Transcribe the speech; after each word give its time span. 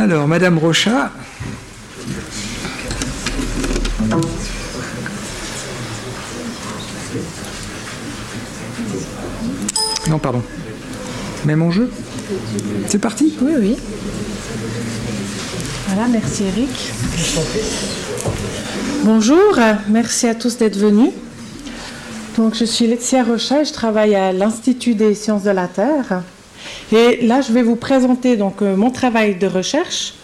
Alors, 0.00 0.28
Madame 0.28 0.58
Rochat. 0.58 1.10
Non, 10.08 10.20
pardon. 10.20 10.40
Même 11.44 11.62
enjeu? 11.62 11.90
C'est 12.86 13.00
parti? 13.00 13.36
Oui, 13.42 13.54
oui. 13.58 13.76
Voilà, 15.88 16.06
merci 16.06 16.44
Eric. 16.44 16.92
Bonjour, 19.02 19.58
merci 19.88 20.28
à 20.28 20.36
tous 20.36 20.58
d'être 20.58 20.78
venus. 20.78 21.10
Donc, 22.36 22.54
je 22.54 22.64
suis 22.64 22.86
Laetitia 22.86 23.24
Rochat 23.24 23.64
je 23.64 23.72
travaille 23.72 24.14
à 24.14 24.32
l'Institut 24.32 24.94
des 24.94 25.16
sciences 25.16 25.42
de 25.42 25.50
la 25.50 25.66
Terre. 25.66 26.22
Et 26.92 27.26
là, 27.26 27.40
je 27.40 27.52
vais 27.52 27.62
vous 27.62 27.76
présenter 27.76 28.36
donc 28.36 28.62
euh, 28.62 28.76
mon 28.76 28.90
travail 28.90 29.36
de 29.36 29.46
recherche 29.46 30.14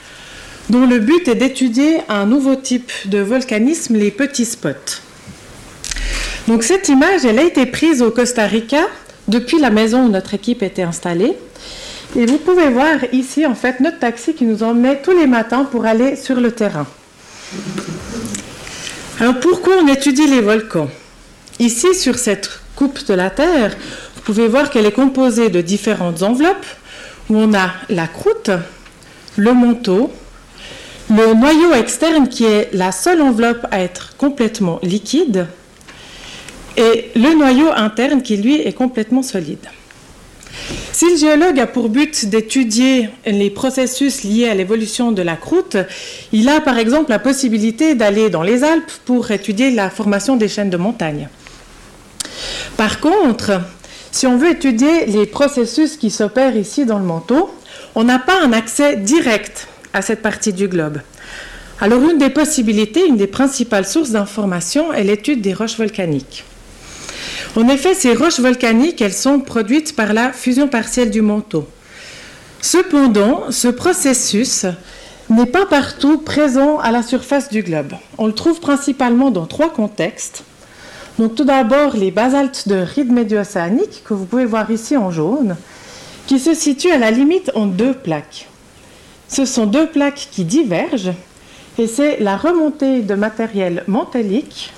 dont 0.71 0.87
le 0.87 0.99
but 0.99 1.29
est 1.29 1.35
d'étudier 1.35 1.99
un 2.09 2.27
nouveau 2.27 2.57
type 2.57 2.91
de 3.05 3.19
volcanisme, 3.19 3.97
les 3.97 4.11
petits 4.11 4.47
spots. 4.47 5.03
Donc 6.49 6.63
cette 6.63 6.89
image, 6.89 7.25
elle 7.25 7.39
a 7.39 7.43
été 7.43 7.67
prise 7.67 8.03
au 8.03 8.11
Costa 8.11 8.47
Rica 8.47 8.83
depuis 9.29 9.59
la 9.59 9.71
maison 9.71 10.07
où 10.07 10.09
notre 10.09 10.35
équipe 10.35 10.63
était 10.63 10.83
installée. 10.83 11.35
Et 12.17 12.27
vous 12.27 12.39
pouvez 12.39 12.69
voir 12.69 12.97
ici, 13.13 13.45
en 13.45 13.55
fait, 13.55 13.81
notre 13.81 13.99
taxi 13.99 14.35
qui 14.35 14.45
nous 14.45 14.63
emmenait 14.63 15.03
tous 15.03 15.17
les 15.17 15.27
matins 15.27 15.65
pour 15.65 15.85
aller 15.85 16.17
sur 16.17 16.37
le 16.37 16.53
terrain. 16.53 16.87
Alors 19.21 19.41
pourquoi 19.41 19.75
on 19.83 19.89
étudie 19.89 20.27
les 20.27 20.41
volcans? 20.41 20.91
Ici, 21.59 21.95
sur 21.95 22.17
cette 22.19 22.51
coupe 22.77 23.07
de 23.07 23.15
la 23.15 23.31
Terre, 23.31 23.77
pouvez 24.25 24.49
voir 24.49 24.71
qu'elle 24.71 24.87
est 24.87 24.93
composée 24.93 25.51
de 25.51 25.61
différentes 25.61 26.23
enveloppes 26.23 26.67
où 27.29 27.37
on 27.37 27.55
a 27.55 27.71
la 27.91 28.07
croûte, 28.07 28.51
le 29.37 29.53
manteau, 29.53 30.11
le 31.11 31.35
noyau 31.35 31.75
externe 31.75 32.29
qui 32.29 32.45
est 32.45 32.71
la 32.73 32.91
seule 32.91 33.21
enveloppe 33.21 33.67
à 33.71 33.81
être 33.81 34.17
complètement 34.17 34.79
liquide 34.83 35.47
et 36.77 37.11
le 37.15 37.35
noyau 37.35 37.71
interne 37.77 38.23
qui 38.23 38.37
lui 38.39 38.61
est 38.61 38.73
complètement 38.73 39.23
solide. 39.23 39.67
Si 40.93 41.11
le 41.11 41.17
géologue 41.17 41.61
a 41.61 41.67
pour 41.67 41.89
but 41.89 42.27
d'étudier 42.27 43.11
les 43.27 43.51
processus 43.51 44.23
liés 44.23 44.49
à 44.49 44.55
l'évolution 44.55 45.13
de 45.13 45.23
la 45.23 45.37
croûte, 45.37 45.77
il 46.33 46.49
a 46.49 46.61
par 46.61 46.79
exemple 46.79 47.11
la 47.11 47.19
possibilité 47.19 47.95
d'aller 47.95 48.31
dans 48.31 48.43
les 48.43 48.65
Alpes 48.65 48.93
pour 49.05 49.31
étudier 49.31 49.71
la 49.71 49.91
formation 49.91 50.37
des 50.37 50.49
chaînes 50.49 50.71
de 50.71 50.77
montagne. 50.77 51.29
Par 52.77 53.01
contre, 53.01 53.61
si 54.15 54.29
on 54.29 54.37
veut 54.37 54.51
étudier 54.51 55.07
les 55.07 55.27
processus 55.27 55.97
qui 55.97 56.09
s'opèrent 56.09 56.57
ici 56.57 56.85
dans 56.85 57.01
le 57.01 57.05
manteau, 57.05 57.51
on 57.97 58.05
n'a 58.05 58.21
pas 58.21 58.41
un 58.45 58.53
accès 58.53 58.95
direct 58.95 59.67
à 59.93 60.03
cette 60.03 60.23
partie 60.23 60.53
du 60.53 60.69
globe. 60.69 61.01
Alors 61.81 62.01
une 62.09 62.19
des 62.19 62.31
possibilités, 62.31 63.05
une 63.09 63.17
des 63.17 63.27
principales 63.27 63.85
sources 63.85 64.11
d'information 64.11 64.93
est 64.93 65.03
l'étude 65.03 65.41
des 65.41 65.53
roches 65.53 65.77
volcaniques. 65.77 66.45
En 67.57 67.67
effet, 67.67 67.95
ces 67.95 68.15
roches 68.15 68.39
volcaniques, 68.39 69.03
elles 69.03 69.13
sont 69.13 69.41
produites 69.41 69.97
par 69.97 70.13
la 70.13 70.33
fusion 70.33 70.69
partielle 70.69 71.11
du 71.11 71.21
manteau. 71.21 71.67
Cependant, 72.61 73.51
ce 73.51 73.67
processus 73.67 74.65
n'est 75.29 75.45
pas 75.45 75.67
partout 75.67 76.19
présent 76.19 76.79
à 76.79 76.93
la 76.93 77.03
surface 77.03 77.51
du 77.51 77.65
globe. 77.65 77.95
On 78.17 78.29
le 78.29 78.33
trouve 78.33 78.61
principalement 78.61 79.33
dans 79.33 79.47
trois 79.47 79.73
contextes. 79.73 80.45
Donc 81.19 81.37
tout 81.37 81.45
d'abord 81.45 81.97
les 81.97 82.11
basaltes 82.11 82.67
de 82.67 82.75
rides 82.75 83.13
médio-océaniques 83.13 84.03
que 84.05 84.15
vous 84.15 84.25
pouvez 84.25 84.45
voir 84.45 84.71
ici 84.71 84.97
en 84.97 85.11
jaune, 85.11 85.57
qui 86.27 86.39
se 86.39 86.55
situent 86.55 86.91
à 86.91 86.99
la 86.99 87.11
limite 87.11 87.53
en 87.55 87.67
deux 87.67 87.95
plaques. 87.95 88.49
Ce 89.29 89.45
sont 89.45 89.67
deux 89.67 89.87
plaques 89.87 90.29
qui 90.33 90.45
divergent 90.45 91.15
et 91.79 91.87
c'est 91.87 92.19
la 92.21 92.37
remontée 92.37 93.03
de 93.03 93.15
matériel 93.15 93.85
mantélique 93.87 94.73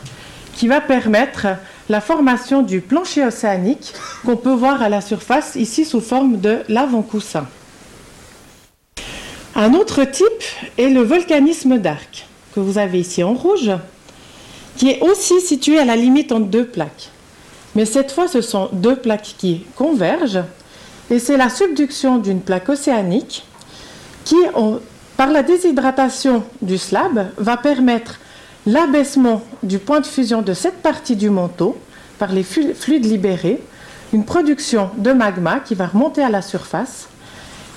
qui 0.55 0.69
va 0.69 0.81
permettre 0.81 1.47
la 1.89 2.01
formation 2.01 2.63
du 2.63 2.81
plancher 2.81 3.25
océanique 3.25 3.95
qu'on 4.25 4.37
peut 4.37 4.53
voir 4.53 4.83
à 4.83 4.89
la 4.89 5.01
surface 5.01 5.55
ici 5.57 5.85
sous 5.85 6.01
forme 6.01 6.39
de 6.41 6.59
l'avant-coussin. 6.69 7.47
Un 9.55 9.73
autre 9.75 10.05
type 10.05 10.27
est 10.77 10.89
le 10.89 11.01
volcanisme 11.01 11.79
d'arc 11.79 12.27
que 12.55 12.61
vous 12.61 12.79
avez 12.79 13.01
ici 13.01 13.23
en 13.23 13.35
rouge, 13.35 13.71
qui 14.77 14.91
est 14.91 15.01
aussi 15.03 15.41
situé 15.41 15.79
à 15.79 15.85
la 15.85 15.97
limite 15.97 16.33
entre 16.33 16.47
deux 16.47 16.67
plaques. 16.67 17.11
Mais 17.75 17.85
cette 17.85 18.13
fois, 18.13 18.29
ce 18.29 18.41
sont 18.41 18.69
deux 18.73 18.97
plaques 18.97 19.35
qui 19.39 19.65
convergent 19.77 20.45
et 21.11 21.19
c'est 21.19 21.37
la 21.37 21.49
subduction 21.49 22.19
d'une 22.19 22.41
plaque 22.41 22.69
océanique 22.69 23.45
qui, 24.25 24.37
par 25.17 25.31
la 25.31 25.43
déshydratation 25.43 26.43
du 26.63 26.79
slab, 26.79 27.29
va 27.37 27.57
permettre 27.57 28.19
l'abaissement 28.67 29.43
du 29.63 29.79
point 29.79 30.01
de 30.01 30.07
fusion 30.07 30.43
de 30.43 30.53
cette 30.53 30.83
partie 30.83 31.17
du 31.17 31.31
manteau 31.31 31.77
par 32.19 32.33
les 32.33 32.43
fluides 32.43 33.05
libérés, 33.05 33.63
une 34.13 34.25
production 34.25 34.91
de 34.97 35.13
magma 35.13 35.61
qui 35.61 35.75
va 35.75 35.87
remonter 35.87 36.23
à 36.23 36.31
la 36.31 36.43
surface 36.43 37.09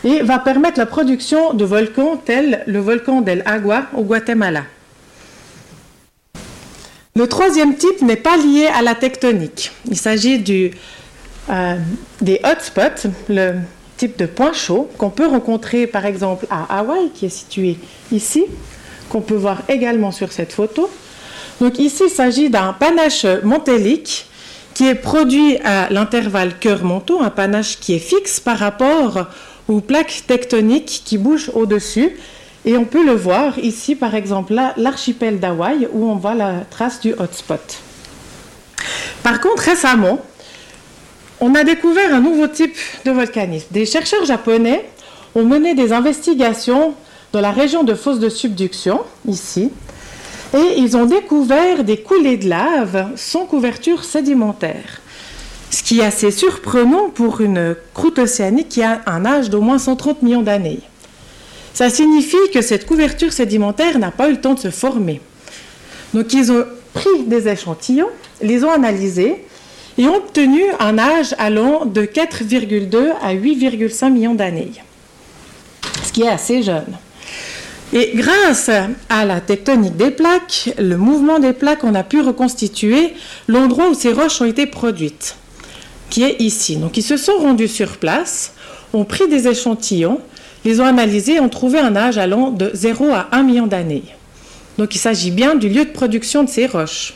et 0.04 0.22
va 0.22 0.40
permettre 0.40 0.80
la 0.80 0.86
production 0.86 1.54
de 1.54 1.66
volcans 1.66 2.18
tels 2.18 2.64
le 2.66 2.80
volcan 2.80 3.22
d'El 3.22 3.44
Agua 3.46 3.84
au 3.96 4.04
Guatemala. 4.04 4.64
Le 7.20 7.28
troisième 7.28 7.76
type 7.76 8.02
n'est 8.02 8.16
pas 8.16 8.38
lié 8.38 8.68
à 8.68 8.82
la 8.82 8.96
tectonique. 8.96 9.74
Il 9.90 9.98
s'agit 9.98 10.42
euh, 11.50 11.76
des 12.22 12.40
hotspots, 12.46 13.10
le 13.28 13.56
type 13.98 14.18
de 14.18 14.26
point 14.26 14.54
chaud 14.54 14.90
qu'on 14.98 15.10
peut 15.10 15.28
rencontrer 15.28 15.86
par 15.86 16.06
exemple 16.06 16.48
à 16.50 16.80
Hawaï, 16.80 17.10
qui 17.14 17.26
est 17.26 17.36
situé 17.42 17.76
ici, 18.14 18.46
qu'on 19.10 19.20
peut 19.20 19.36
voir 19.36 19.64
également 19.68 20.14
sur 20.14 20.32
cette 20.32 20.54
photo. 20.54 20.90
Donc 21.60 21.78
ici, 21.78 22.04
il 22.06 22.10
s'agit 22.10 22.50
d'un 22.50 22.72
panache 22.72 23.26
montélique 23.44 24.26
qui 24.74 24.88
est 24.88 24.96
produit 24.96 25.58
à 25.66 25.90
l'intervalle 25.90 26.58
cœur-manteau, 26.58 27.20
un 27.20 27.32
panache 27.32 27.82
qui 27.82 27.96
est 27.96 28.00
fixe 28.00 28.40
par 28.40 28.58
rapport 28.58 29.28
aux 29.68 29.82
plaques 29.82 30.24
tectoniques 30.26 31.02
qui 31.04 31.18
bougent 31.18 31.52
au-dessus. 31.54 32.16
Et 32.70 32.78
on 32.78 32.86
peut 32.86 33.04
le 33.04 33.14
voir 33.14 33.58
ici, 33.58 33.96
par 33.96 34.14
exemple, 34.14 34.54
l'archipel 34.78 35.40
d'Hawaï, 35.40 35.88
où 35.92 36.08
on 36.08 36.18
voit 36.18 36.36
la 36.36 36.58
trace 36.70 37.00
du 37.00 37.14
hotspot. 37.14 37.80
Par 39.24 39.42
contre, 39.42 39.64
récemment, 39.64 40.20
on 41.40 41.56
a 41.56 41.64
découvert 41.64 42.14
un 42.14 42.20
nouveau 42.20 42.46
type 42.46 42.78
de 43.06 43.10
volcanisme. 43.10 43.70
Des 43.72 43.88
chercheurs 43.88 44.24
japonais 44.24 44.88
ont 45.34 45.46
mené 45.46 45.74
des 45.74 45.94
investigations 45.94 46.94
dans 47.34 47.42
la 47.42 47.50
région 47.50 47.84
de 47.84 47.96
fosse 47.96 48.20
de 48.20 48.30
subduction, 48.30 49.02
ici, 49.28 49.72
et 50.54 50.78
ils 50.78 50.96
ont 50.96 51.06
découvert 51.06 51.84
des 51.84 51.98
coulées 52.04 52.38
de 52.38 52.50
lave 52.50 53.14
sans 53.16 53.48
couverture 53.48 54.04
sédimentaire. 54.04 55.02
Ce 55.72 55.82
qui 55.82 56.02
est 56.02 56.06
assez 56.06 56.30
surprenant 56.30 57.10
pour 57.10 57.42
une 57.42 57.76
croûte 57.96 58.20
océanique 58.20 58.70
qui 58.70 58.84
a 58.84 59.02
un 59.08 59.26
âge 59.26 59.50
d'au 59.50 59.62
moins 59.62 59.80
130 59.80 60.22
millions 60.22 60.44
d'années. 60.44 60.82
Ça 61.74 61.90
signifie 61.90 62.38
que 62.54 62.62
cette 62.62 62.86
couverture 62.86 63.32
sédimentaire 63.32 64.00
n'a 64.00 64.12
pas 64.12 64.30
eu 64.30 64.34
le 64.34 64.42
temps 64.42 64.54
de 64.54 64.60
se 64.60 64.72
former. 64.72 65.22
Donc 66.14 66.34
ils 66.34 66.52
ont 66.52 66.66
pris 66.94 67.24
des 67.28 67.48
échantillons, 67.48 68.10
les 68.42 68.64
ont 68.64 68.72
analysés 68.72 69.46
et 69.98 70.08
ont 70.08 70.16
obtenu 70.16 70.64
un 70.80 70.98
âge 70.98 71.36
allant 71.38 71.86
de 71.86 72.02
4,2 72.02 73.12
à 73.22 73.34
8,5 73.34 74.12
millions 74.12 74.36
d'années, 74.36 74.72
ce 76.04 76.12
qui 76.12 76.24
est 76.24 76.30
assez 76.30 76.64
jeune. 76.64 76.98
Et 77.92 78.12
grâce 78.14 78.70
à 79.10 79.26
la 79.26 79.42
tectonique 79.42 79.98
des 79.98 80.12
plaques, 80.12 80.72
le 80.78 80.96
mouvement 80.96 81.40
des 81.40 81.54
plaques, 81.54 81.84
on 81.84 81.96
a 81.96 82.04
pu 82.04 82.22
reconstituer 82.22 83.14
l'endroit 83.48 83.90
où 83.90 83.94
ces 83.96 84.14
roches 84.14 84.42
ont 84.42 84.46
été 84.46 84.68
produites, 84.68 85.36
qui 86.10 86.24
est 86.24 86.40
ici. 86.40 86.78
Donc 86.78 86.98
ils 86.98 87.04
se 87.04 87.18
sont 87.18 87.38
rendus 87.40 87.68
sur 87.68 87.98
place, 87.98 88.54
ont 88.94 89.06
pris 89.06 89.28
des 89.28 89.48
échantillons, 89.48 90.20
les 90.66 90.82
ont 90.82 90.86
analysés 90.86 91.36
et 91.36 91.40
ont 91.40 91.50
trouvé 91.50 91.80
un 91.80 91.96
âge 91.96 92.18
allant 92.18 92.52
de 92.52 92.72
0 92.74 93.12
à 93.12 93.28
1 93.32 93.44
million 93.44 93.68
d'années. 93.68 94.04
Donc 94.78 94.96
il 94.96 95.00
s'agit 95.00 95.32
bien 95.32 95.56
du 95.56 95.70
lieu 95.70 95.86
de 95.86 95.92
production 95.92 96.44
de 96.44 96.50
ces 96.50 96.66
roches. 96.66 97.14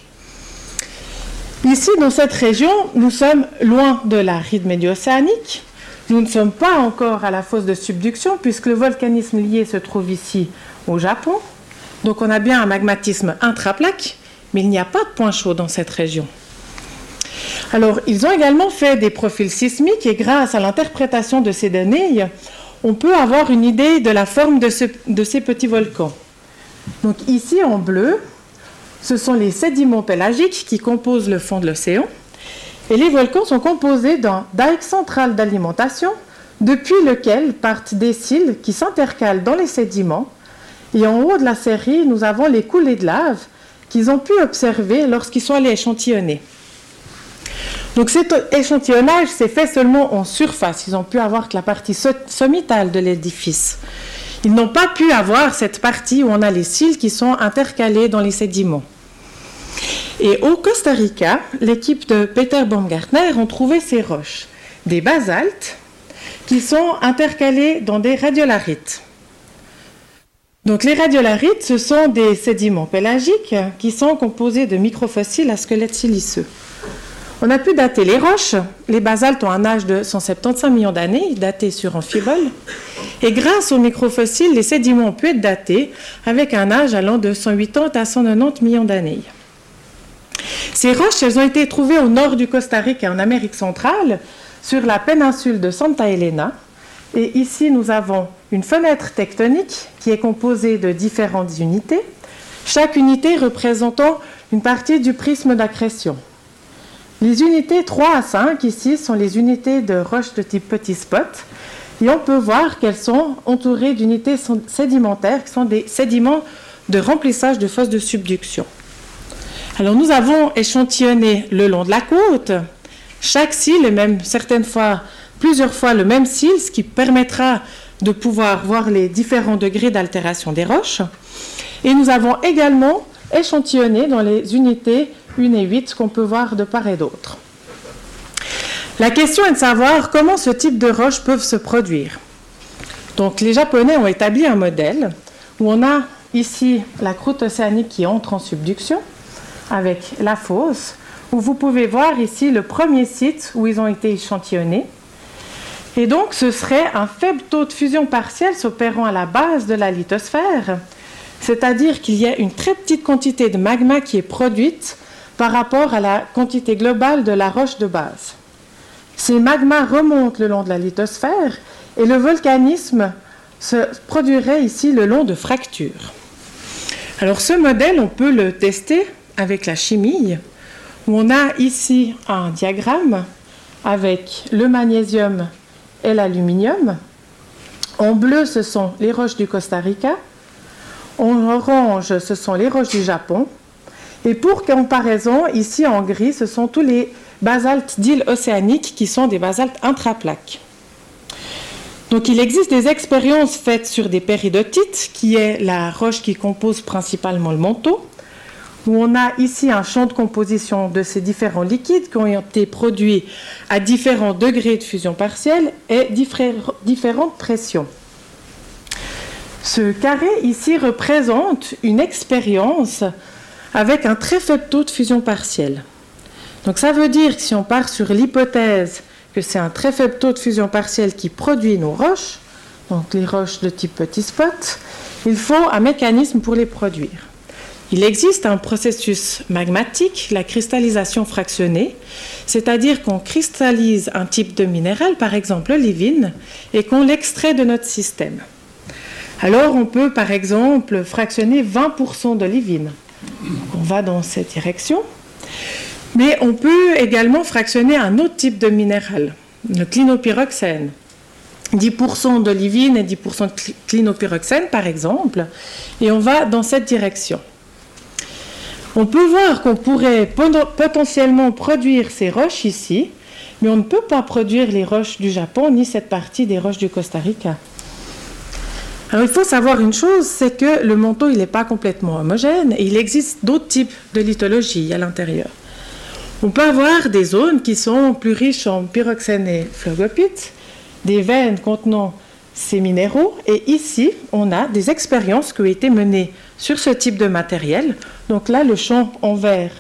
Ici, 1.66 1.92
dans 2.00 2.10
cette 2.10 2.34
région, 2.34 2.72
nous 2.94 3.10
sommes 3.10 3.48
loin 3.62 4.02
de 4.04 4.18
la 4.18 4.38
ride 4.38 4.66
médio-océanique. 4.66 5.64
Nous 6.10 6.20
ne 6.20 6.28
sommes 6.28 6.52
pas 6.52 6.78
encore 6.78 7.24
à 7.24 7.32
la 7.32 7.42
fosse 7.42 7.64
de 7.64 7.74
subduction 7.74 8.38
puisque 8.42 8.66
le 8.66 8.74
volcanisme 8.74 9.40
lié 9.40 9.64
se 9.64 9.78
trouve 9.78 10.12
ici 10.12 10.50
au 10.88 11.00
Japon. 11.00 11.36
Donc 12.04 12.22
on 12.22 12.30
a 12.30 12.40
bien 12.40 12.62
un 12.62 12.66
magmatisme 12.66 13.36
intraplaque, 13.40 14.18
mais 14.54 14.60
il 14.60 14.70
n'y 14.70 14.78
a 14.78 14.84
pas 14.84 15.00
de 15.00 15.10
point 15.16 15.32
chaud 15.32 15.54
dans 15.54 15.70
cette 15.70 15.90
région. 15.90 16.28
Alors, 17.72 18.00
ils 18.08 18.26
ont 18.26 18.32
également 18.32 18.70
fait 18.70 18.98
des 18.98 19.10
profils 19.10 19.50
sismiques 19.50 20.06
et 20.06 20.16
grâce 20.16 20.54
à 20.54 20.60
l'interprétation 20.60 21.42
de 21.42 21.52
ces 21.52 21.70
données, 21.70 22.26
on 22.84 22.94
peut 22.94 23.16
avoir 23.16 23.50
une 23.50 23.64
idée 23.64 24.02
de 24.02 24.10
la 24.10 24.26
forme 24.26 24.60
de, 24.60 24.70
ces 24.70 25.42
petits 25.42 25.68
volcans. 25.68 26.12
Donc 27.04 27.16
ici 27.28 27.64
en 27.64 27.78
bleu, 27.78 28.20
ce 29.02 29.16
sont 29.16 29.34
les 29.34 29.52
sédiments 29.52 30.04
pélagiques 30.04 30.66
qui 30.68 30.80
composent 30.80 31.30
le 31.30 31.40
fond 31.40 31.60
de 31.60 31.68
l'océan. 31.68 32.06
Et 32.90 32.98
les 32.98 33.10
volcans 33.10 33.46
sont 33.46 33.60
composés 33.60 34.18
d'un 34.18 34.46
dike 34.54 34.84
central 34.84 35.36
d'alimentation, 35.36 36.12
depuis 36.60 37.02
lequel 37.06 37.54
partent 37.54 37.94
des 37.94 38.12
cils 38.12 38.58
qui 38.62 38.74
s'intercalent 38.74 39.44
dans 39.44 39.56
les 39.56 39.68
sédiments. 39.68 40.30
Et 40.94 41.08
en 41.08 41.22
haut 41.22 41.38
de 41.38 41.44
la 41.44 41.56
série, 41.56 42.06
nous 42.06 42.24
avons 42.24 42.48
les 42.48 42.64
coulées 42.64 42.98
de 42.98 43.06
lave 43.06 43.40
qu'ils 43.90 44.12
ont 44.12 44.20
pu 44.20 44.34
observer 44.42 45.08
lorsqu'ils 45.08 45.42
sont 45.42 45.54
allés 45.54 45.72
échantillonner. 45.72 46.42
Donc 47.96 48.10
cet 48.10 48.34
échantillonnage 48.52 49.28
s'est 49.28 49.48
fait 49.48 49.68
seulement 49.68 50.16
en 50.16 50.24
surface. 50.24 50.86
Ils 50.88 50.96
ont 50.96 51.04
pu 51.04 51.20
avoir 51.20 51.48
que 51.48 51.56
la 51.56 51.62
partie 51.62 51.96
sommitale 52.28 52.92
de 52.92 53.00
l'édifice. 53.00 53.78
Ils 54.44 54.54
n'ont 54.54 54.68
pas 54.68 54.88
pu 54.88 55.12
avoir 55.12 55.54
cette 55.54 55.80
partie 55.80 56.24
où 56.24 56.30
on 56.30 56.42
a 56.42 56.52
les 56.52 56.64
cils 56.64 56.98
qui 56.98 57.10
sont 57.10 57.34
intercalés 57.40 58.10
dans 58.10 58.20
les 58.20 58.32
sédiments. 58.32 58.84
Et 60.20 60.38
au 60.42 60.58
Costa 60.58 60.92
Rica, 60.92 61.40
l'équipe 61.62 62.08
de 62.08 62.26
Peter 62.26 62.64
Baumgartner 62.66 63.34
ont 63.38 63.46
trouvé 63.46 63.80
ces 63.80 64.02
roches, 64.02 64.48
des 64.86 65.02
basaltes 65.02 65.78
qui 66.48 66.62
sont 66.62 66.96
intercalés 67.02 67.80
dans 67.82 68.00
des 68.00 68.16
radiolarites. 68.16 69.02
Donc 70.66 70.84
les 70.84 70.94
radiolarites, 70.94 71.64
ce 71.64 71.78
sont 71.78 72.08
des 72.08 72.36
sédiments 72.36 72.86
pélagiques 72.86 73.56
qui 73.80 73.92
sont 73.92 74.16
composés 74.16 74.66
de 74.66 74.78
microfossiles 74.78 75.52
à 75.52 75.58
squelette 75.58 75.96
siliceux. 75.96 76.46
On 77.46 77.50
a 77.50 77.60
pu 77.60 77.74
dater 77.74 78.06
les 78.06 78.18
roches. 78.18 78.56
Les 78.88 79.02
basaltes 79.02 79.44
ont 79.44 79.52
un 79.52 79.66
âge 79.66 79.86
de 79.86 80.02
175 80.02 80.72
millions 80.72 80.94
d'années, 80.94 81.36
datés 81.36 81.72
sur 81.72 81.98
amphibole. 81.98 82.48
Et 83.22 83.34
grâce 83.34 83.74
aux 83.74 83.80
microfossiles, 83.80 84.54
les 84.54 84.64
sédiments 84.64 85.08
ont 85.08 85.12
pu 85.12 85.28
être 85.28 85.42
datés 85.42 85.92
avec 86.26 86.54
un 86.54 86.72
âge 86.72 86.94
allant 86.94 87.18
de 87.18 87.34
180 87.34 87.92
à 87.96 88.06
190 88.06 88.62
millions 88.64 88.86
d'années. 88.86 89.20
Ces 90.74 90.94
roches, 90.94 91.22
elles 91.22 91.38
ont 91.38 91.46
été 91.46 91.68
trouvées 91.68 92.00
au 92.00 92.08
nord 92.08 92.38
du 92.38 92.48
Costa 92.48 92.80
Rica, 92.80 93.12
en 93.12 93.20
Amérique 93.20 93.56
centrale, 93.56 94.20
sur 94.62 94.86
la 94.86 94.98
péninsule 94.98 95.60
de 95.60 95.70
Santa 95.70 96.08
Elena. 96.08 96.54
Et 97.14 97.38
ici, 97.38 97.72
nous 97.72 97.92
avons 97.92 98.30
une 98.54 98.64
fenêtre 98.64 99.14
tectonique 99.16 99.90
qui 100.00 100.12
est 100.12 100.18
composée 100.18 100.78
de 100.78 100.94
différentes 100.94 101.60
unités, 101.60 102.00
chaque 102.66 102.96
unité 102.96 103.36
représentant 103.36 104.20
une 104.54 104.62
partie 104.62 105.02
du 105.02 105.12
prisme 105.12 105.56
d'accrétion. 105.56 106.16
Les 107.24 107.42
unités 107.42 107.86
3 107.86 108.18
à 108.18 108.22
5 108.22 108.62
ici 108.66 108.98
sont 108.98 109.14
les 109.14 109.38
unités 109.38 109.82
de 109.82 109.96
roches 109.96 110.34
de 110.34 110.42
type 110.42 110.68
petit 110.68 110.94
spot. 110.94 111.26
Et 112.04 112.10
on 112.10 112.20
peut 112.20 112.36
voir 112.36 112.80
qu'elles 112.80 112.98
sont 112.98 113.38
entourées 113.46 113.94
d'unités 113.94 114.36
sédimentaires 114.68 115.46
qui 115.46 115.50
sont 115.54 115.64
des 115.64 115.88
sédiments 115.88 116.42
de 116.90 117.00
remplissage 117.00 117.60
de 117.60 117.68
fosses 117.70 117.88
de 117.88 117.98
subduction. 117.98 118.66
Alors 119.80 119.96
nous 119.96 120.12
avons 120.12 120.52
échantillonné 120.58 121.48
le 121.50 121.68
long 121.68 121.86
de 121.86 121.92
la 121.92 122.02
côte 122.02 122.52
chaque 123.22 123.54
cil 123.54 123.86
et 123.86 123.92
même 123.92 124.22
certaines 124.22 124.66
fois 124.66 125.00
plusieurs 125.40 125.74
fois 125.74 125.94
le 125.94 126.04
même 126.04 126.26
cil, 126.26 126.60
ce 126.60 126.72
qui 126.72 126.84
permettra 126.84 127.62
de 128.02 128.12
pouvoir 128.12 128.66
voir 128.66 128.90
les 128.90 129.08
différents 129.08 129.56
degrés 129.56 129.92
d'altération 129.92 130.52
des 130.52 130.66
roches. 130.66 131.02
Et 131.86 131.94
nous 131.94 132.10
avons 132.10 132.42
également 132.42 133.08
échantillonné 133.34 134.08
dans 134.08 134.22
les 134.22 134.58
unités 134.58 135.08
1 135.40 135.54
et 135.54 135.64
8 135.64 135.96
qu'on 135.96 136.10
peut 136.10 136.22
voir 136.22 136.56
de 136.56 136.64
part 136.64 136.88
et 136.88 136.98
d'autre. 136.98 137.38
La 139.00 139.10
question 139.10 139.46
est 139.46 139.54
de 139.54 139.58
savoir 139.58 140.12
comment 140.12 140.38
ce 140.38 140.52
type 140.52 140.78
de 140.78 140.92
roches 140.92 141.22
peuvent 141.22 141.44
se 141.44 141.56
produire. 141.56 142.20
Donc 143.18 143.42
les 143.42 143.54
Japonais 143.54 143.98
ont 143.98 144.08
établi 144.08 144.46
un 144.46 144.56
modèle 144.56 145.12
où 145.60 145.72
on 145.72 145.84
a 145.84 146.04
ici 146.34 146.82
la 147.02 147.14
croûte 147.14 147.44
océanique 147.44 147.90
qui 147.90 148.06
entre 148.06 148.34
en 148.34 148.40
subduction 148.40 149.00
avec 149.72 150.14
la 150.20 150.36
fosse, 150.36 150.96
où 151.32 151.40
vous 151.40 151.54
pouvez 151.56 151.88
voir 151.88 152.20
ici 152.20 152.52
le 152.52 152.62
premier 152.62 153.06
site 153.06 153.52
où 153.56 153.66
ils 153.66 153.80
ont 153.80 153.88
été 153.88 154.12
échantillonnés. 154.12 154.86
Et 155.98 156.08
donc 156.08 156.34
ce 156.34 156.52
serait 156.52 156.92
un 156.94 157.08
faible 157.08 157.42
taux 157.50 157.66
de 157.66 157.74
fusion 157.74 158.06
partielle 158.06 158.56
s'opérant 158.56 159.06
à 159.06 159.12
la 159.12 159.26
base 159.26 159.66
de 159.66 159.74
la 159.74 159.92
lithosphère, 159.92 160.80
c'est-à-dire 161.40 162.02
qu'il 162.02 162.16
y 162.16 162.26
a 162.26 162.38
une 162.38 162.52
très 162.52 162.74
petite 162.74 163.04
quantité 163.04 163.50
de 163.50 163.58
magma 163.58 164.02
qui 164.02 164.18
est 164.18 164.24
produite 164.24 164.98
par 165.38 165.52
rapport 165.52 165.94
à 165.94 166.00
la 166.00 166.24
quantité 166.34 166.76
globale 166.76 167.24
de 167.24 167.32
la 167.32 167.50
roche 167.50 167.78
de 167.78 167.88
base. 167.88 168.34
Ces 169.16 169.40
magmas 169.40 169.86
remontent 169.86 170.40
le 170.40 170.48
long 170.48 170.64
de 170.64 170.70
la 170.70 170.78
lithosphère 170.78 171.58
et 171.98 172.06
le 172.06 172.16
volcanisme 172.16 173.14
se 173.60 173.88
produirait 174.08 174.64
ici 174.64 174.92
le 174.92 175.06
long 175.06 175.24
de 175.24 175.36
fractures. 175.36 176.14
Alors 177.20 177.40
ce 177.40 177.54
modèle, 177.54 178.00
on 178.00 178.08
peut 178.08 178.32
le 178.32 178.52
tester 178.52 179.08
avec 179.38 179.66
la 179.66 179.76
chimie, 179.76 180.38
on 181.08 181.30
a 181.30 181.56
ici 181.58 182.16
un 182.28 182.50
diagramme 182.50 183.26
avec 183.84 184.46
le 184.52 184.68
magnésium 184.68 185.48
et 186.04 186.14
l'aluminium. 186.14 186.98
En 187.98 188.14
bleu, 188.14 188.46
ce 188.46 188.62
sont 188.62 188.94
les 189.00 189.12
roches 189.12 189.36
du 189.36 189.48
Costa 189.48 189.80
Rica. 189.80 190.16
En 191.18 191.50
orange, 191.50 192.18
ce 192.18 192.36
sont 192.36 192.54
les 192.54 192.70
roches 192.70 192.90
du 192.90 193.04
Japon. 193.04 193.48
Et 194.26 194.36
pour 194.36 194.64
comparaison, 194.64 195.48
ici 195.54 195.86
en 195.86 196.02
gris, 196.02 196.34
ce 196.34 196.46
sont 196.46 196.68
tous 196.68 196.82
les 196.82 197.12
basaltes 197.42 198.00
d'îles 198.00 198.24
océaniques 198.28 198.94
qui 198.96 199.06
sont 199.06 199.28
des 199.28 199.40
basaltes 199.40 199.78
intraplaques. 199.84 200.60
Donc 202.10 202.30
il 202.30 202.40
existe 202.40 202.70
des 202.70 202.88
expériences 202.88 203.58
faites 203.58 203.88
sur 203.88 204.08
des 204.08 204.22
péridotites, 204.22 205.10
qui 205.14 205.36
est 205.36 205.60
la 205.60 205.92
roche 205.92 206.22
qui 206.22 206.36
compose 206.36 206.80
principalement 206.82 207.52
le 207.52 207.58
manteau, 207.58 208.08
où 208.86 209.04
on 209.04 209.16
a 209.16 209.34
ici 209.40 209.72
un 209.72 209.84
champ 209.84 210.06
de 210.06 210.14
composition 210.14 210.90
de 210.90 211.04
ces 211.04 211.22
différents 211.22 211.64
liquides 211.64 212.10
qui 212.10 212.18
ont 212.18 212.28
été 212.28 212.66
produits 212.66 213.26
à 213.70 213.80
différents 213.80 214.34
degrés 214.34 214.78
de 214.78 214.84
fusion 214.84 215.14
partielle 215.14 215.74
et 215.90 216.10
différentes 216.86 217.38
pressions. 217.38 217.88
Ce 219.64 219.92
carré 219.94 220.28
ici 220.44 220.78
représente 220.78 221.74
une 221.84 222.00
expérience 222.00 223.04
avec 223.74 224.06
un 224.06 224.16
très 224.16 224.40
faible 224.40 224.66
taux 224.70 224.84
de 224.84 224.90
fusion 224.90 225.22
partielle. 225.22 225.84
Donc 226.66 226.78
ça 226.78 226.92
veut 226.92 227.10
dire 227.10 227.36
que 227.36 227.42
si 227.42 227.56
on 227.56 227.64
part 227.64 227.90
sur 227.90 228.14
l'hypothèse 228.14 229.02
que 229.34 229.42
c'est 229.42 229.60
un 229.60 229.70
très 229.70 229.92
faible 229.92 230.18
taux 230.20 230.32
de 230.32 230.40
fusion 230.40 230.68
partielle 230.68 231.14
qui 231.14 231.30
produit 231.30 231.78
nos 231.78 231.92
roches, 231.92 232.40
donc 232.90 233.14
les 233.14 233.26
roches 233.26 233.60
de 233.62 233.70
type 233.70 233.96
petit 233.96 234.22
spot, 234.22 234.80
il 235.26 235.36
faut 235.36 235.70
un 235.72 235.80
mécanisme 235.80 236.40
pour 236.40 236.56
les 236.56 236.68
produire. 236.68 237.28
Il 237.92 238.04
existe 238.04 238.46
un 238.46 238.58
processus 238.58 239.44
magmatique, 239.50 240.30
la 240.32 240.44
cristallisation 240.44 241.26
fractionnée, 241.26 241.96
c'est-à-dire 242.48 243.04
qu'on 243.04 243.20
cristallise 243.20 244.10
un 244.14 244.26
type 244.26 244.56
de 244.56 244.66
minéral, 244.66 245.16
par 245.16 245.34
exemple 245.34 245.74
l'ivine, 245.74 246.34
et 246.74 246.84
qu'on 246.84 247.04
l'extrait 247.04 247.54
de 247.54 247.64
notre 247.64 247.86
système. 247.86 248.40
Alors 249.42 249.76
on 249.76 249.86
peut 249.86 250.14
par 250.14 250.32
exemple 250.32 251.04
fractionner 251.04 251.64
20% 251.64 252.38
de 252.38 252.46
l'ivine 252.46 252.92
on 253.76 253.82
va 253.82 254.02
dans 254.02 254.22
cette 254.24 254.54
direction. 254.54 255.02
Mais 256.16 256.38
on 256.42 256.54
peut 256.54 256.96
également 256.98 257.44
fractionner 257.44 257.96
un 257.96 258.20
autre 258.20 258.36
type 258.36 258.60
de 258.60 258.70
minéral, 258.70 259.34
le 259.70 259.86
clinopyroxène. 259.86 260.92
10% 261.74 262.44
d'olivine 262.44 262.98
et 262.98 263.04
10% 263.04 263.48
de 263.48 263.74
clinopyroxène, 263.88 264.68
par 264.70 264.86
exemple, 264.86 265.48
et 266.02 266.12
on 266.12 266.20
va 266.20 266.46
dans 266.46 266.62
cette 266.62 266.86
direction. 266.86 267.40
On 268.96 269.08
peut 269.08 269.26
voir 269.26 269.64
qu'on 269.64 269.76
pourrait 269.76 270.30
potentiellement 270.78 271.52
produire 271.52 272.12
ces 272.12 272.30
roches 272.30 272.66
ici, 272.66 273.10
mais 273.62 273.70
on 273.70 273.78
ne 273.78 273.82
peut 273.82 274.04
pas 274.08 274.22
produire 274.22 274.72
les 274.72 274.84
roches 274.84 275.20
du 275.20 275.32
Japon 275.32 275.72
ni 275.72 275.84
cette 275.84 276.10
partie 276.10 276.46
des 276.46 276.60
roches 276.60 276.78
du 276.78 276.90
Costa 276.90 277.18
Rica. 277.18 277.58
Il 279.22 279.28
faut 279.28 279.44
savoir 279.44 279.80
une 279.80 279.94
chose, 279.94 280.26
c'est 280.26 280.58
que 280.58 280.84
le 280.84 280.96
manteau, 280.96 281.30
n'est 281.30 281.46
pas 281.46 281.66
complètement 281.66 282.18
homogène 282.18 282.74
et 282.76 282.84
il 282.84 282.98
existe 282.98 283.40
d'autres 283.44 283.68
types 283.68 283.94
de 284.16 284.22
lithologie 284.22 284.92
à 284.92 284.98
l'intérieur. 284.98 285.50
On 286.42 286.50
peut 286.50 286.64
avoir 286.64 287.10
des 287.10 287.24
zones 287.24 287.62
qui 287.62 287.76
sont 287.76 288.16
plus 288.16 288.34
riches 288.34 288.66
en 288.66 288.84
pyroxène 288.86 289.48
et 289.48 289.68
phlogopite, 289.72 290.52
des 291.06 291.22
veines 291.22 291.60
contenant 291.60 292.16
ces 292.56 292.80
minéraux, 292.80 293.36
et 293.48 293.64
ici, 293.72 294.12
on 294.32 294.52
a 294.52 294.68
des 294.68 294.90
expériences 294.90 295.54
qui 295.54 295.62
ont 295.62 295.66
été 295.66 295.90
menées 295.90 296.34
sur 296.58 296.80
ce 296.80 296.90
type 296.90 297.18
de 297.18 297.28
matériel. 297.28 297.96
Donc 298.30 298.50
là, 298.50 298.64
le 298.64 298.76
champ 298.76 299.12
en 299.22 299.36
vert 299.36 299.72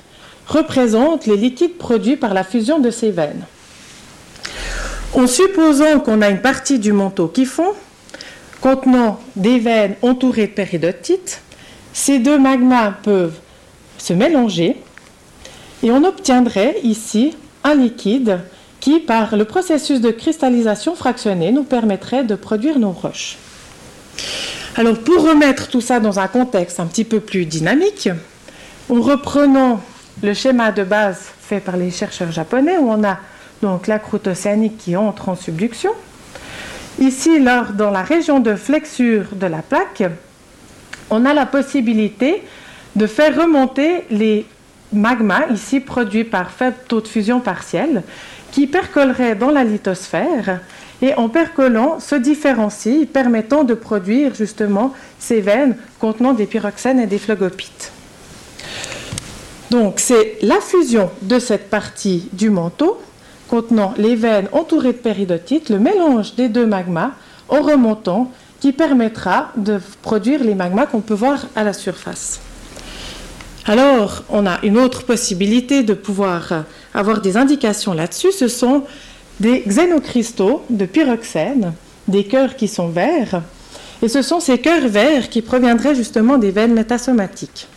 représente 0.47 1.25
les 1.25 1.37
liquides 1.37 1.77
produits 1.77 2.17
par 2.17 2.33
la 2.33 2.43
fusion 2.43 2.79
de 2.79 2.91
ces 2.91 3.11
veines. 3.11 3.45
En 5.13 5.27
supposant 5.27 5.99
qu'on 5.99 6.21
a 6.21 6.29
une 6.29 6.41
partie 6.41 6.79
du 6.79 6.93
manteau 6.93 7.27
qui 7.27 7.45
fond, 7.45 7.73
contenant 8.63 9.19
des 9.35 9.59
veines 9.59 9.95
entourées 10.01 10.47
de 10.47 10.53
péridotites, 10.53 11.41
ces 11.91 12.19
deux 12.19 12.39
magmas 12.39 12.91
peuvent 13.03 13.37
se 13.97 14.13
mélanger 14.13 14.77
et 15.83 15.91
on 15.91 16.05
obtiendrait 16.05 16.77
ici 16.81 17.35
un 17.65 17.75
liquide 17.75 18.39
qui, 18.79 19.01
par 19.01 19.35
le 19.35 19.43
processus 19.43 19.99
de 19.99 20.11
cristallisation 20.11 20.95
fractionnée, 20.95 21.51
nous 21.51 21.65
permettrait 21.65 22.23
de 22.23 22.35
produire 22.35 22.79
nos 22.79 22.91
roches. 22.91 23.37
Alors 24.77 24.97
pour 24.99 25.27
remettre 25.27 25.67
tout 25.67 25.81
ça 25.81 25.99
dans 25.99 26.19
un 26.19 26.27
contexte 26.29 26.79
un 26.79 26.85
petit 26.85 27.03
peu 27.03 27.19
plus 27.19 27.45
dynamique, 27.45 28.07
en 28.89 29.01
reprenant 29.01 29.81
le 30.21 30.33
schéma 30.33 30.71
de 30.71 30.85
base 30.85 31.19
fait 31.41 31.59
par 31.59 31.75
les 31.75 31.91
chercheurs 31.91 32.31
japonais 32.31 32.77
où 32.77 32.89
on 32.89 33.03
a 33.03 33.17
donc 33.61 33.87
la 33.87 33.99
croûte 33.99 34.27
océanique 34.27 34.77
qui 34.77 34.95
entre 34.95 35.27
en 35.27 35.35
subduction, 35.35 35.91
Ici, 36.99 37.39
lors, 37.39 37.73
dans 37.73 37.91
la 37.91 38.03
région 38.03 38.39
de 38.39 38.55
flexure 38.55 39.25
de 39.33 39.47
la 39.47 39.61
plaque, 39.61 40.03
on 41.09 41.25
a 41.25 41.33
la 41.33 41.45
possibilité 41.45 42.43
de 42.95 43.07
faire 43.07 43.35
remonter 43.35 44.05
les 44.09 44.45
magmas, 44.91 45.47
ici 45.51 45.79
produits 45.79 46.23
par 46.23 46.51
faible 46.51 46.77
taux 46.87 47.01
de 47.01 47.07
fusion 47.07 47.39
partielle, 47.39 48.03
qui 48.51 48.67
percoleraient 48.67 49.35
dans 49.35 49.49
la 49.49 49.63
lithosphère 49.63 50.59
et 51.01 51.15
en 51.15 51.27
percolant 51.27 51.99
se 51.99 52.15
différencient, 52.15 53.05
permettant 53.11 53.63
de 53.63 53.73
produire 53.73 54.35
justement 54.35 54.93
ces 55.17 55.41
veines 55.41 55.75
contenant 55.99 56.33
des 56.33 56.45
pyroxènes 56.45 56.99
et 56.99 57.07
des 57.07 57.17
phlogopites. 57.17 57.91
Donc 59.71 59.95
c'est 59.97 60.37
la 60.43 60.61
fusion 60.61 61.09
de 61.23 61.39
cette 61.39 61.69
partie 61.71 62.29
du 62.31 62.51
manteau 62.51 63.01
contenant 63.53 63.93
les 63.97 64.15
veines 64.15 64.49
entourées 64.51 64.93
de 64.93 64.97
péridotite, 64.97 65.69
le 65.69 65.77
mélange 65.77 66.33
des 66.33 66.49
deux 66.49 66.65
magmas 66.65 67.11
en 67.49 67.61
remontant 67.61 68.31
qui 68.59 68.71
permettra 68.71 69.51
de 69.57 69.79
produire 70.01 70.43
les 70.43 70.55
magmas 70.55 70.87
qu'on 70.87 71.01
peut 71.01 71.13
voir 71.13 71.45
à 71.55 71.63
la 71.63 71.73
surface. 71.73 72.39
Alors, 73.67 74.23
on 74.31 74.47
a 74.47 74.57
une 74.63 74.79
autre 74.79 75.03
possibilité 75.03 75.83
de 75.83 75.93
pouvoir 75.93 76.63
avoir 76.95 77.21
des 77.21 77.37
indications 77.37 77.93
là-dessus, 77.93 78.31
ce 78.31 78.47
sont 78.47 78.85
des 79.39 79.61
xénocristaux 79.67 80.63
de 80.71 80.85
pyroxène, 80.87 81.73
des 82.07 82.23
cœurs 82.23 82.55
qui 82.55 82.67
sont 82.67 82.87
verts, 82.87 83.43
et 84.01 84.07
ce 84.07 84.23
sont 84.23 84.39
ces 84.39 84.57
cœurs 84.57 84.87
verts 84.87 85.29
qui 85.29 85.43
proviendraient 85.43 85.93
justement 85.93 86.39
des 86.39 86.49
veines 86.49 86.73
métasomatiques. 86.73 87.67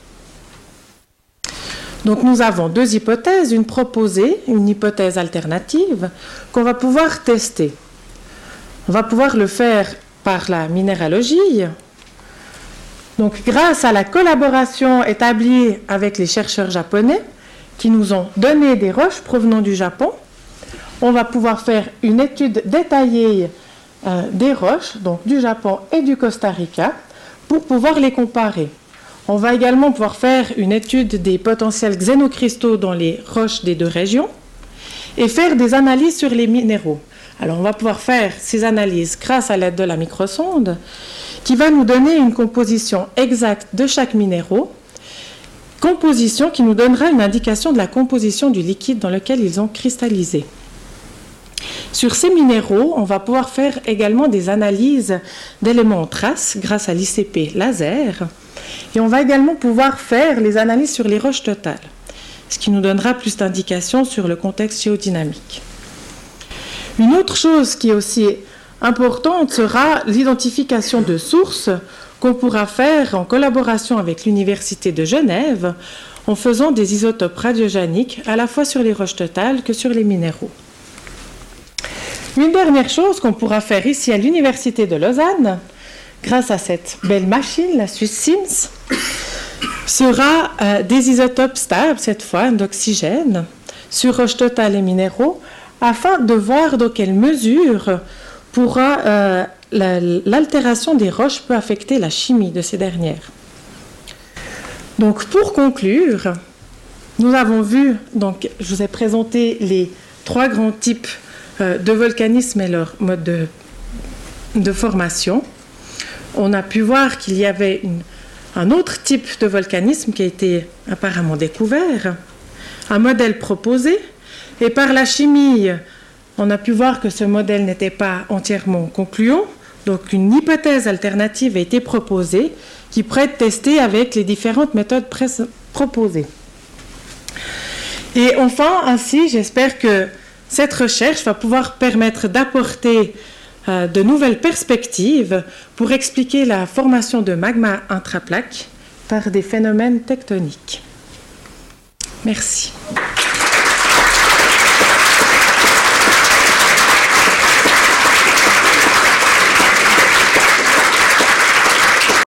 Donc 2.06 2.22
nous 2.22 2.40
avons 2.40 2.68
deux 2.68 2.94
hypothèses, 2.94 3.50
une 3.50 3.64
proposée, 3.64 4.40
une 4.46 4.68
hypothèse 4.68 5.18
alternative 5.18 6.08
qu'on 6.52 6.62
va 6.62 6.72
pouvoir 6.72 7.25
tester. 7.25 7.75
On 8.88 8.92
va 8.92 9.02
pouvoir 9.02 9.36
le 9.36 9.48
faire 9.48 9.92
par 10.22 10.48
la 10.48 10.68
minéralogie. 10.68 11.64
Donc 13.18 13.42
grâce 13.44 13.84
à 13.84 13.90
la 13.90 14.04
collaboration 14.04 15.02
établie 15.02 15.78
avec 15.88 16.18
les 16.18 16.26
chercheurs 16.26 16.70
japonais 16.70 17.20
qui 17.76 17.90
nous 17.90 18.12
ont 18.12 18.28
donné 18.36 18.76
des 18.76 18.92
roches 18.92 19.20
provenant 19.22 19.60
du 19.60 19.75
Japon, 19.75 20.12
on 21.02 21.10
va 21.10 21.25
pouvoir 21.25 21.60
faire 21.60 21.88
une 22.04 22.20
étude 22.20 22.62
détaillée 22.66 23.50
euh, 24.06 24.22
des 24.30 24.52
roches, 24.52 24.96
donc 24.98 25.26
du 25.26 25.40
Japon 25.40 25.80
et 25.90 26.02
du 26.02 26.16
Costa 26.16 26.52
Rica, 26.52 26.92
pour 27.48 27.64
pouvoir 27.64 27.98
les 27.98 28.12
comparer. 28.12 28.70
On 29.28 29.37
va 29.37 29.54
également 29.54 29.90
pouvoir 29.90 30.14
faire 30.14 30.52
une 30.56 30.71
étude 30.71 31.21
des 31.21 31.38
potentiels 31.38 31.99
xénocristaux 31.99 32.76
dans 32.76 32.92
les 32.92 33.18
roches 33.26 33.64
des 33.64 33.75
deux 33.75 33.88
régions 33.88 34.28
et 35.18 35.26
faire 35.26 35.56
des 35.56 35.75
analyses 35.75 36.16
sur 36.16 36.30
les 36.30 36.47
minéraux. 36.47 37.00
Alors 37.40 37.59
on 37.59 37.62
va 37.62 37.73
pouvoir 37.73 37.99
faire 37.99 38.33
ces 38.38 38.62
analyses 38.62 39.18
grâce 39.21 39.50
à 39.50 39.56
l'aide 39.56 39.75
de 39.75 39.83
la 39.83 39.97
microsonde 39.97 40.76
qui 41.42 41.56
va 41.56 41.71
nous 41.71 41.85
donner 41.85 42.16
une 42.16 42.33
composition 42.33 43.09
exacte 43.16 43.66
de 43.75 43.88
chaque 43.88 44.14
minéraux, 44.14 44.71
composition 45.80 46.50
qui 46.50 46.62
nous 46.62 46.75
donnera 46.75 47.11
une 47.11 47.21
indication 47.21 47.73
de 47.73 47.78
la 47.78 47.88
composition 47.88 48.50
du 48.50 48.61
liquide 48.61 49.00
dans 49.00 49.11
lequel 49.11 49.40
ils 49.40 49.61
ont 49.61 49.68
cristallisé. 49.68 50.45
Sur 51.92 52.14
ces 52.14 52.30
minéraux, 52.30 52.95
on 52.97 53.04
va 53.04 53.18
pouvoir 53.18 53.49
faire 53.49 53.80
également 53.87 54.28
des 54.28 54.50
analyses 54.50 55.18
d'éléments 55.62 56.02
en 56.02 56.06
traces 56.06 56.59
grâce 56.61 56.88
à 56.88 56.95
l'ICP 56.95 57.54
laser 57.56 58.28
et 58.94 59.00
on 59.00 59.08
va 59.08 59.23
également 59.23 59.54
pouvoir 59.54 59.99
faire 59.99 60.40
les 60.40 60.56
analyses 60.56 60.92
sur 60.92 61.06
les 61.06 61.18
roches 61.18 61.42
totales, 61.42 61.80
ce 62.49 62.58
qui 62.58 62.70
nous 62.70 62.80
donnera 62.80 63.14
plus 63.14 63.37
d'indications 63.37 64.04
sur 64.04 64.28
le 64.28 64.37
contexte 64.37 64.82
géodynamique. 64.82 65.62
Une 66.99 67.14
autre 67.14 67.37
chose 67.37 67.76
qui 67.76 67.90
est 67.90 67.94
aussi 67.94 68.37
importante 68.80 69.52
sera 69.52 70.02
l'identification 70.06 71.02
de 71.02 71.18
sources 71.18 71.70
qu'on 72.20 72.35
pourra 72.35 72.66
faire 72.66 73.14
en 73.14 73.25
collaboration 73.25 73.99
avec 73.99 74.25
l'Université 74.25 74.92
de 74.92 75.04
Genève 75.04 75.75
en 76.26 76.35
faisant 76.35 76.73
des 76.73 76.94
isotopes 76.94 77.37
radiogéniques 77.37 78.23
à 78.26 78.37
la 78.37 78.46
fois 78.46 78.64
sur 78.64 78.82
les 78.82 78.92
roches 78.92 79.16
totales 79.16 79.62
que 79.62 79.73
sur 79.73 79.90
les 79.90 80.04
minéraux. 80.04 80.50
Une 82.37 82.52
dernière 82.52 82.88
chose 82.88 83.20
qu'on 83.20 83.32
pourra 83.32 83.61
faire 83.61 83.87
ici 83.87 84.12
à 84.12 84.18
l'Université 84.18 84.87
de 84.87 84.96
Lausanne, 84.96 85.58
grâce 86.26 86.50
à 86.50 86.59
cette 86.59 86.99
belle 87.04 87.26
machine, 87.26 87.76
la 87.76 87.87
Swiss 87.87 88.11
Sims, 88.11 88.68
sera 89.87 90.50
euh, 90.61 90.83
des 90.83 91.09
isotopes 91.09 91.56
stables, 91.56 92.00
cette 92.00 92.23
fois 92.23 92.50
d'oxygène, 92.50 93.45
sur 93.90 94.16
roches 94.16 94.37
totales 94.37 94.75
et 94.75 94.83
minéraux, 94.83 95.40
afin 95.80 96.18
de 96.18 96.35
voir 96.35 96.78
dans 96.78 96.88
quelle 96.88 97.14
mesure 97.14 98.00
pourra 98.52 98.99
euh, 99.06 99.45
l'altération 99.71 100.95
des 100.95 101.11
roches 101.11 101.42
peut 101.42 101.54
affecter 101.54 101.99
la 101.99 102.11
chimie 102.11 102.50
de 102.50 102.61
ces 102.61 102.76
dernières. 102.76 103.30
Donc 104.99 105.26
pour 105.26 105.52
conclure, 105.52 106.33
nous 107.21 107.35
avons 107.35 107.62
vu, 107.62 107.97
donc 108.14 108.49
je 108.59 108.75
vous 108.75 108.83
ai 108.83 108.88
présenté 108.88 109.59
les 109.61 109.92
trois 110.25 110.49
grands 110.49 110.73
types 110.73 111.09
euh, 111.61 111.78
de 111.78 111.92
volcanisme 111.92 112.61
et 112.62 112.68
leur 112.68 112.95
mode 112.99 113.49
de 114.56 114.73
formation 114.73 115.45
on 116.37 116.52
a 116.52 116.62
pu 116.62 116.81
voir 116.81 117.19
qu'il 117.19 117.37
y 117.37 117.47
avait 117.47 117.83
un 118.55 118.71
autre 118.71 119.02
type 119.02 119.26
de 119.40 119.47
volcanisme 119.47 120.12
qui 120.12 120.23
a 120.23 120.26
été 120.26 120.66
apparemment 120.90 121.37
découvert, 121.37 122.16
un 122.90 122.99
modèle 122.99 123.38
proposé, 123.38 123.99
et 124.61 124.71
par 124.71 124.93
la 124.93 125.05
chimie, 125.05 125.69
on 126.38 126.50
a 126.50 126.59
pu 126.59 126.73
voir 126.73 127.00
que 127.00 127.11
ce 127.11 127.25
modèle 127.25 127.64
n'était 127.64 127.90
pas 127.90 128.25
entièrement 128.28 128.87
concluant, 128.87 129.45
donc 129.85 130.12
une 130.12 130.33
hypothèse 130.33 130.88
alternative 130.88 131.57
a 131.57 131.61
été 131.61 131.81
proposée 131.81 132.52
qui 132.90 133.02
pourrait 133.02 133.25
être 133.25 133.38
testée 133.38 133.78
avec 133.78 134.14
les 134.14 134.25
différentes 134.25 134.75
méthodes 134.75 135.05
proposées. 135.73 136.26
Et 138.14 138.37
enfin, 138.37 138.83
ainsi, 138.87 139.28
j'espère 139.28 139.78
que 139.78 140.09
cette 140.49 140.73
recherche 140.73 141.25
va 141.25 141.35
pouvoir 141.35 141.75
permettre 141.75 142.28
d'apporter 142.28 143.14
euh, 143.68 143.87
de 143.87 144.02
nouvelles 144.02 144.40
perspectives 144.40 145.44
pour 145.76 145.92
expliquer 145.92 146.44
la 146.44 146.66
formation 146.66 147.23
de 147.23 147.35
magma 147.35 147.82
intraplaque 147.88 148.68
par 149.08 149.30
des 149.30 149.42
phénomènes 149.42 150.00
tectoniques. 150.00 150.82
Merci. 152.25 152.73